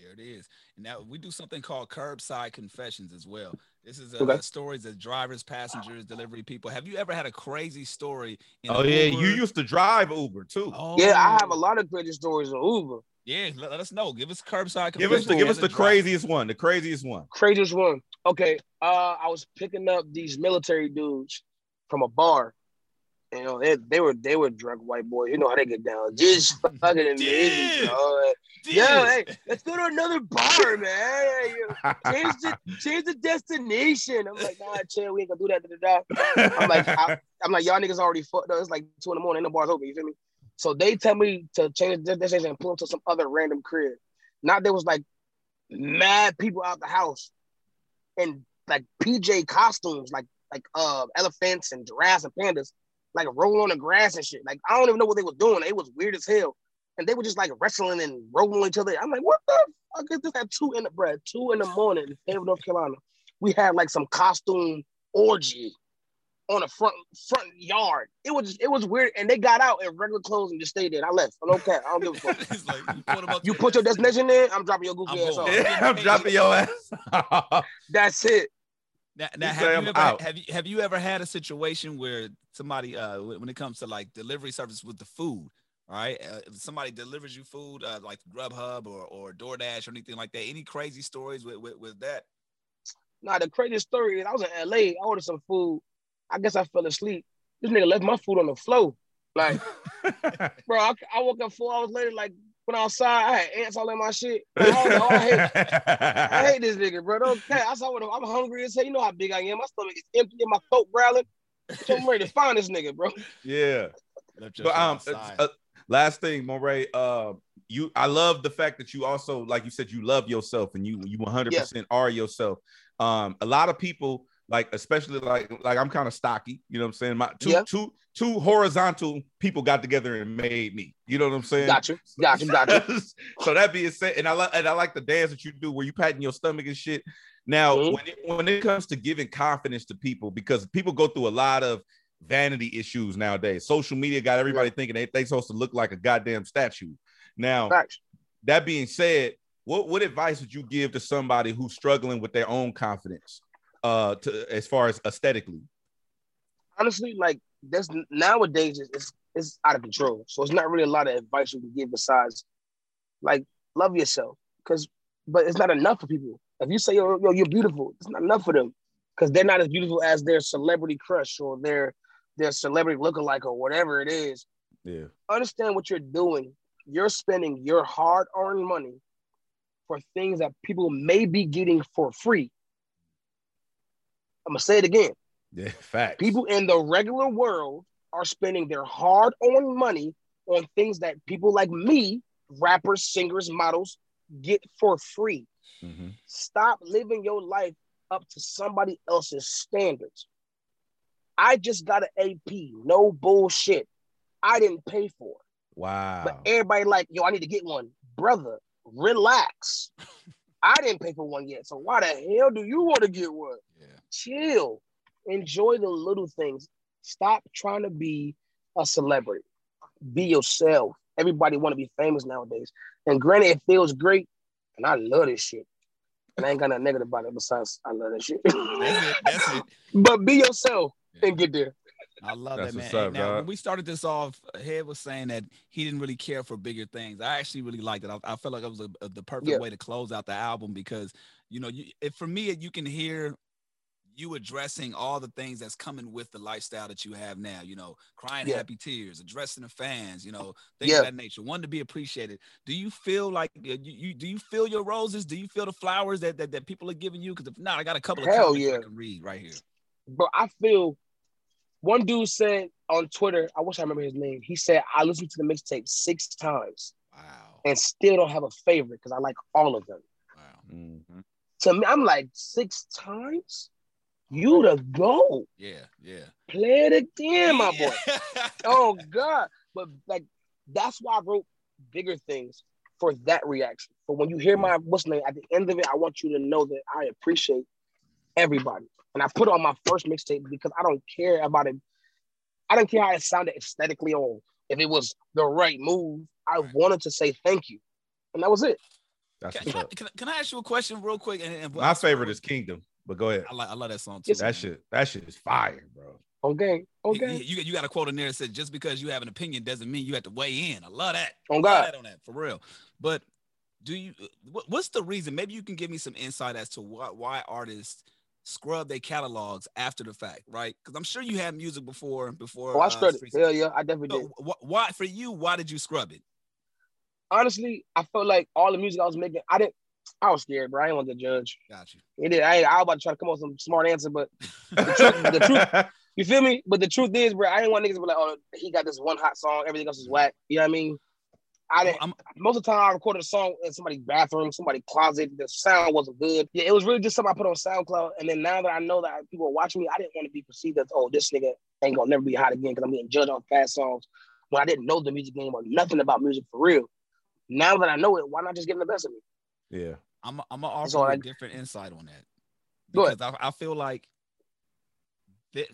[0.00, 0.48] There it is.
[0.76, 3.54] And now we do something called curbside confessions as well.
[3.84, 4.40] This is uh, okay.
[4.40, 6.70] stories of drivers, passengers, delivery people.
[6.70, 8.38] Have you ever had a crazy story?
[8.68, 9.20] oh yeah, Uber?
[9.20, 10.72] you used to drive Uber too.
[10.74, 10.96] Oh.
[10.98, 12.98] Yeah, I have a lot of crazy stories on Uber.
[13.24, 14.12] Yeah, let, let us know.
[14.12, 14.96] Give us curbside.
[14.96, 16.46] Give us the give us the craziest one.
[16.46, 17.26] The craziest one.
[17.30, 18.00] Craziest one.
[18.24, 18.58] Okay.
[18.80, 21.42] Uh, I was picking up these military dudes
[21.88, 22.54] from a bar
[23.32, 25.30] you know, they, they were they were drunk white boys.
[25.30, 26.08] You know how they get down.
[26.16, 27.88] Just fucking amazing.
[28.66, 31.54] Yeah, hey, let's go to another bar, man.
[32.12, 34.26] change the change the destination.
[34.28, 35.14] I'm like, nah, chill.
[35.14, 35.62] We ain't gonna do that.
[35.62, 36.00] Da,
[36.36, 36.56] da, da.
[36.58, 38.60] I'm like, I, am like, y'all niggas already fucked up.
[38.60, 39.44] It's like two in the morning.
[39.44, 39.86] The bar's open.
[39.86, 40.12] You feel me?
[40.56, 43.62] So they tell me to change the destination and pull them to some other random
[43.62, 43.92] crib.
[44.42, 45.02] Now there was like
[45.70, 47.30] mad people out the house
[48.18, 52.72] and like PJ costumes, like like uh elephants and giraffes and pandas
[53.14, 54.42] like roll on the grass and shit.
[54.46, 55.62] Like I don't even know what they were doing.
[55.66, 56.56] It was weird as hell.
[56.98, 58.94] And they were just like wrestling and rolling each other.
[59.00, 61.66] I'm like, what the fuck is this at two in the bread, two in the
[61.66, 62.94] morning in Fayetteville, North Carolina.
[63.40, 64.82] We had like some costume
[65.14, 65.72] orgy
[66.50, 66.94] on the front
[67.28, 68.08] front yard.
[68.24, 70.92] It was it was weird, and they got out in regular clothes and just stayed
[70.92, 71.06] there.
[71.06, 71.36] I left.
[71.42, 71.80] I don't care.
[71.86, 72.66] I don't give a fuck.
[72.66, 74.48] like, you, put, you put your destination in.
[74.52, 75.48] I'm dropping your goofy ass off.
[75.80, 77.62] I'm dropping your ass.
[77.90, 78.50] That's it.
[79.16, 82.96] Now, now have, you ever, have you have you ever had a situation where somebody
[82.96, 85.50] uh when it comes to like delivery service with the food,
[85.88, 86.18] right?
[86.22, 90.42] Uh, somebody delivers you food uh, like Grubhub or or DoorDash or anything like that.
[90.42, 92.24] Any crazy stories with with, with that?
[93.22, 94.76] Nah, the craziest story is I was in LA.
[94.76, 95.82] I ordered some food.
[96.30, 97.24] I guess I fell asleep.
[97.60, 98.94] This nigga left my food on the floor.
[99.34, 99.60] Like,
[100.66, 102.32] bro, I, I woke up four hours later, like
[102.70, 103.24] went outside.
[103.24, 104.42] I had ants all in my shit.
[104.56, 107.18] I, oh, I, hate, I hate this nigga, bro.
[107.22, 108.84] Okay, I saw what I'm hungry as hell.
[108.84, 109.58] You know how big I am.
[109.58, 111.24] My stomach is empty and my throat growling.
[111.84, 113.10] So I'm ready to find this nigga, bro.
[113.44, 113.88] Yeah.
[114.38, 114.98] But um,
[115.38, 115.48] uh,
[115.88, 116.86] last thing, Morray.
[116.94, 117.34] Uh,
[117.68, 120.84] you, I love the fact that you also, like you said, you love yourself and
[120.86, 121.60] you, you 100 yeah.
[121.60, 122.58] percent are yourself.
[122.98, 126.84] Um, a lot of people like especially like like I'm kind of stocky, you know
[126.84, 127.16] what I'm saying?
[127.16, 127.62] My two yeah.
[127.66, 130.94] two two horizontal people got together and made me.
[131.06, 131.68] You know what I'm saying?
[131.68, 133.00] Got you, got you, got you.
[133.40, 135.70] so that being said, and I like and I like the dance that you do
[135.72, 137.02] where you patting your stomach and shit.
[137.46, 137.94] Now, mm-hmm.
[137.94, 141.30] when it, when it comes to giving confidence to people, because people go through a
[141.30, 141.82] lot of
[142.26, 143.66] vanity issues nowadays.
[143.66, 144.74] Social media got everybody yeah.
[144.76, 146.92] thinking they they supposed to look like a goddamn statue.
[147.36, 148.00] Now, Facts.
[148.44, 149.34] that being said,
[149.64, 153.40] what what advice would you give to somebody who's struggling with their own confidence,
[153.82, 155.62] uh, to as far as aesthetically?
[156.78, 160.24] Honestly, like that's nowadays it's it's out of control.
[160.28, 162.44] So it's not really a lot of advice you can give besides
[163.22, 164.36] like love yourself.
[164.66, 164.88] Cause
[165.26, 166.40] but it's not enough for people.
[166.60, 168.74] If you say yo, yo you're beautiful, it's not enough for them
[169.16, 171.92] because they're not as beautiful as their celebrity crush or their
[172.36, 174.46] their celebrity lookalike or whatever it is.
[174.84, 175.04] Yeah.
[175.30, 176.54] Understand what you're doing.
[176.86, 178.94] You're spending your hard-earned money
[179.86, 182.50] for things that people may be getting for free.
[184.50, 185.12] I'm gonna say it again.
[185.54, 186.18] Yeah, fact.
[186.18, 190.12] People in the regular world are spending their hard-earned money
[190.46, 192.20] on things that people like me,
[192.58, 193.96] rappers, singers, models,
[194.42, 195.46] get for free.
[195.84, 196.08] Mm-hmm.
[196.26, 197.74] Stop living your life
[198.10, 200.26] up to somebody else's standards.
[201.38, 202.52] I just got an AP,
[202.84, 203.86] no bullshit.
[204.42, 205.78] I didn't pay for it.
[205.80, 206.22] Wow.
[206.24, 207.90] But everybody like, yo, I need to get one.
[208.16, 209.92] Brother, relax.
[210.62, 211.66] I didn't pay for one yet.
[211.66, 213.56] So why the hell do you want to get one?
[213.80, 213.86] Yeah.
[214.10, 214.80] Chill.
[215.26, 216.68] Enjoy the little things.
[217.02, 218.34] Stop trying to be
[218.76, 219.44] a celebrity.
[220.12, 220.96] Be yourself.
[221.18, 222.72] Everybody want to be famous nowadays.
[223.06, 224.28] And granted, it feels great.
[224.76, 225.66] And I love this shit.
[226.36, 228.40] And I ain't got nothing negative about it besides I love that shit.
[228.44, 229.16] That's it.
[229.24, 229.64] That's it.
[229.94, 231.28] but be yourself yeah.
[231.28, 231.74] and get there.
[232.22, 233.06] I love That's that, man.
[233.06, 236.42] Up, now, when we started this off, Hed was saying that he didn't really care
[236.42, 237.20] for bigger things.
[237.20, 238.10] I actually really liked it.
[238.10, 239.58] I, I felt like it was a, a, the perfect yeah.
[239.58, 241.12] way to close out the album because,
[241.48, 243.34] you know, you, if, for me, you can hear
[244.16, 247.74] you addressing all the things that's coming with the lifestyle that you have now, you
[247.74, 248.56] know, crying yeah.
[248.56, 250.98] happy tears, addressing the fans, you know, things yeah.
[250.98, 251.42] of that nature.
[251.42, 252.38] One to be appreciated.
[252.66, 255.24] Do you feel like uh, you, you do you feel your roses?
[255.24, 257.32] Do you feel the flowers that that, that people are giving you?
[257.34, 258.74] Because if not, I got a couple of Hell yeah.
[258.74, 259.54] I can read right here.
[260.06, 260.96] But I feel
[261.80, 264.40] one dude said on Twitter, I wish I remember his name.
[264.42, 266.94] He said, I listened to the mixtape six times.
[267.14, 267.60] Wow.
[267.64, 270.00] And still don't have a favorite because I like all of them.
[270.36, 270.74] Wow.
[270.74, 271.20] Mm-hmm.
[271.62, 273.70] To me, I'm like, six times?
[274.30, 275.44] You to go.
[275.58, 276.26] Yeah, yeah.
[276.48, 277.92] Play it again, my boy.
[278.64, 279.48] oh God.
[279.74, 280.24] But like
[280.72, 281.44] that's why I wrote
[281.92, 282.62] bigger things
[283.00, 283.92] for that reaction.
[284.06, 286.38] But when you hear my what's name at the end of it, I want you
[286.38, 287.64] to know that I appreciate
[288.36, 288.86] everybody.
[289.14, 291.76] And I put on my first mixtape because I don't care about it.
[292.68, 296.26] I don't care how it sounded aesthetically or if it was the right move.
[296.48, 297.78] I wanted to say thank you.
[298.34, 298.78] And that was it.
[299.40, 301.40] That's can, can, I, can, can, I, ask you a question real quick?
[301.42, 302.82] And, and my favorite is Kingdom.
[303.06, 303.46] But go ahead.
[303.50, 304.34] I like I love that song too.
[304.34, 306.20] That shit, that shit is fire, bro.
[306.44, 306.84] Okay.
[307.04, 307.36] Okay.
[307.36, 309.28] You, you, you, got a quote in there that said just because you have an
[309.28, 310.84] opinion doesn't mean you have to weigh in.
[310.84, 311.32] I love that.
[311.50, 311.86] Oh, on God.
[311.86, 312.62] That on that for real.
[313.00, 313.22] But
[313.82, 314.14] do you
[314.68, 315.34] what's the reason?
[315.34, 318.04] Maybe you can give me some insight as to why why artists
[318.44, 320.74] scrub their catalogs after the fact, right?
[320.82, 322.76] Because I'm sure you had music before before.
[322.76, 323.40] Oh, I uh, scrubbed uh, it.
[323.40, 324.54] Hell yeah, I definitely so did.
[324.60, 325.30] Why for you?
[325.32, 326.22] Why did you scrub it?
[327.30, 329.74] Honestly, I felt like all the music I was making, I didn't.
[330.20, 330.82] I was scared, bro.
[330.82, 331.58] I didn't want to judge.
[331.70, 332.00] Got you.
[332.18, 332.42] It did.
[332.42, 334.28] I, I was about to try to come up with some smart answer, but
[334.70, 336.62] the truth, the truth, you feel me?
[336.66, 338.84] But the truth is, bro, I didn't want niggas to be like, oh, he got
[338.84, 340.34] this one hot song, everything else is whack.
[340.48, 340.98] You know what I mean?
[341.72, 341.98] I didn't.
[342.00, 345.30] I'm, most of the time, I recorded a song in somebody's bathroom, somebody's closet.
[345.36, 346.48] The sound wasn't good.
[346.52, 348.10] Yeah, it was really just something I put on SoundCloud.
[348.18, 350.32] And then now that I know that people are watching me, I didn't want to
[350.32, 351.52] be perceived as, oh, this nigga
[351.84, 354.06] ain't gonna never be hot again because I'm getting judged on fast songs
[354.48, 356.84] when I didn't know the music game or nothing about music for real.
[357.48, 359.18] Now that I know it, why not just get the best of me?
[359.70, 359.94] Yeah.
[360.22, 362.24] I'm I'm gonna offer so a different insight on that
[362.92, 364.06] because I, I feel like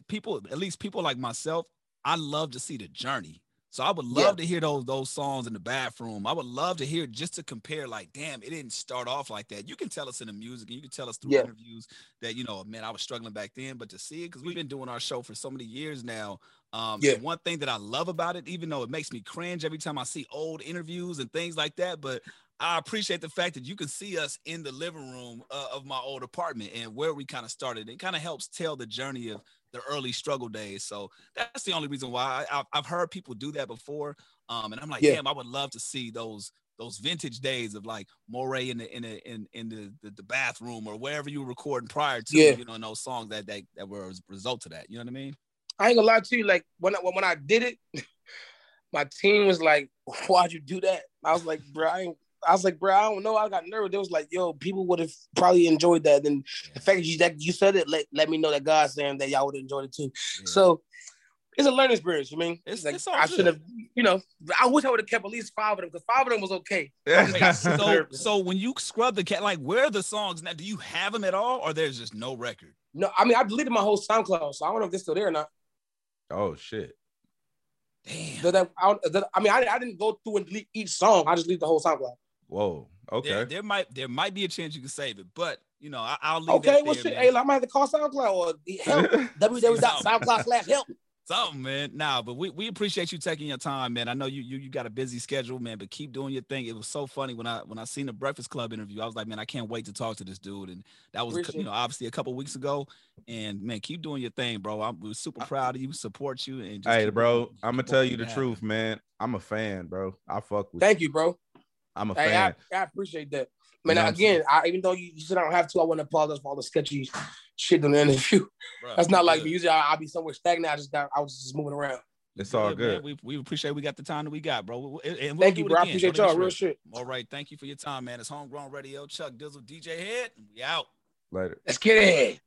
[0.09, 1.67] people, at least people like myself,
[2.05, 3.43] I love to see the journey.
[3.77, 4.45] So I would love yeah.
[4.45, 6.27] to hear those those songs in the bathroom.
[6.27, 9.49] I would love to hear just to compare, like, damn, it didn't start off like
[9.49, 9.69] that.
[9.69, 11.41] You can tell us in the music, and you can tell us through yeah.
[11.41, 11.87] interviews
[12.23, 13.77] that you know, man, I was struggling back then.
[13.77, 16.41] But to see it, because we've been doing our show for so many years now.
[16.73, 17.15] Um, yeah.
[17.19, 19.99] one thing that I love about it, even though it makes me cringe every time
[19.99, 22.23] I see old interviews and things like that, but
[22.59, 25.85] I appreciate the fact that you can see us in the living room uh, of
[25.85, 27.89] my old apartment and where we kind of started.
[27.89, 29.43] It kind of helps tell the journey of
[29.77, 30.85] the early struggle days.
[30.85, 34.17] So that's the only reason why I, have heard people do that before.
[34.49, 35.15] Um, and I'm like, yeah.
[35.15, 38.95] damn, I would love to see those those vintage days of like Morray in the
[38.95, 42.37] in the in, in the, the, the bathroom or wherever you were recording prior to
[42.37, 42.51] yeah.
[42.51, 44.91] you know those songs that, that that were a result of that.
[44.91, 45.35] You know what I mean?
[45.79, 46.45] I ain't gonna lie to you.
[46.45, 47.79] Like when I, when I did it,
[48.93, 49.91] my team was like,
[50.27, 53.03] "Why'd you do that?" I was like, "Bro, I ain't, I was like, bro, I
[53.03, 53.37] don't know.
[53.37, 53.91] I got nervous.
[53.93, 56.27] It was like, yo, people would have probably enjoyed that.
[56.27, 58.95] And the fact that you, that you said it, let, let me know that God's
[58.95, 60.05] saying that y'all would enjoy it too.
[60.05, 60.45] Yeah.
[60.45, 60.83] So
[61.57, 62.31] it's a learning experience.
[62.31, 63.61] You mean it's, like it's I should have,
[63.95, 64.21] you know,
[64.61, 66.41] I wish I would have kept at least five of them because five of them
[66.41, 66.93] was okay.
[67.55, 70.53] so, so when you scrub the cat, like where are the songs now?
[70.53, 72.75] Do you have them at all, or there's just no record?
[72.95, 75.15] No, I mean I deleted my whole SoundCloud, so I don't know if they're still
[75.15, 75.49] there or not.
[76.31, 76.93] Oh shit.
[78.07, 78.53] Damn.
[78.53, 81.25] That, I, that- I mean, I, I didn't go through and delete each song.
[81.27, 82.15] I just delete the whole SoundCloud.
[82.49, 82.89] Whoa.
[83.13, 83.29] Okay.
[83.29, 86.01] There, there might there might be a chance you can save it, but you know
[86.01, 87.17] I, I'll leave Okay, that well, there, shit.
[87.17, 88.55] Hey, I might have to call SoundCloud or
[88.85, 89.07] help.
[89.41, 90.87] www.soundcloud slash help.
[91.27, 91.91] Something, man.
[91.93, 94.07] Nah, but we, we appreciate you taking your time, man.
[94.07, 96.67] I know you, you you got a busy schedule, man, but keep doing your thing.
[96.67, 99.01] It was so funny when I when I seen the Breakfast Club interview.
[99.01, 100.69] I was like, man, I can't wait to talk to this dude.
[100.69, 102.87] And that was Appreciate you know obviously a couple weeks ago.
[103.27, 104.81] And man, keep doing your thing, bro.
[104.81, 108.05] I'm we're super proud of you, support you, and just Hey, bro, I'm gonna tell
[108.05, 108.43] you the happen.
[108.43, 109.01] truth, man.
[109.19, 110.15] I'm a fan, bro.
[110.29, 110.81] I fuck with.
[110.81, 111.37] Thank you, bro.
[111.97, 112.55] I'm a Hey, fan.
[112.73, 113.49] I, I appreciate that.
[113.85, 115.81] Man, know what I'm again, I, even though you, you said I don't have to,
[115.81, 117.09] I want to apologize for all the sketchy
[117.55, 118.47] shit in the interview.
[118.83, 119.45] Bro, That's not like good.
[119.47, 119.51] me.
[119.53, 120.73] Usually I, I'll be somewhere stagnant.
[120.73, 122.01] I just got, I was just moving around.
[122.37, 122.77] It's all man.
[122.77, 123.05] good.
[123.05, 125.01] We, we appreciate we got the time that we got, bro.
[125.05, 125.79] And and we'll Thank you, it bro.
[125.79, 125.93] I again.
[125.93, 126.37] appreciate Don't y'all.
[126.37, 126.79] Real shit.
[126.93, 128.21] All right, thank you for your time, man.
[128.21, 129.07] It's Homegrown Radio.
[129.07, 130.33] Chuck Dizzle, DJ Hed.
[130.55, 130.87] We out.
[131.33, 131.59] Later.
[131.67, 132.41] Let's get it.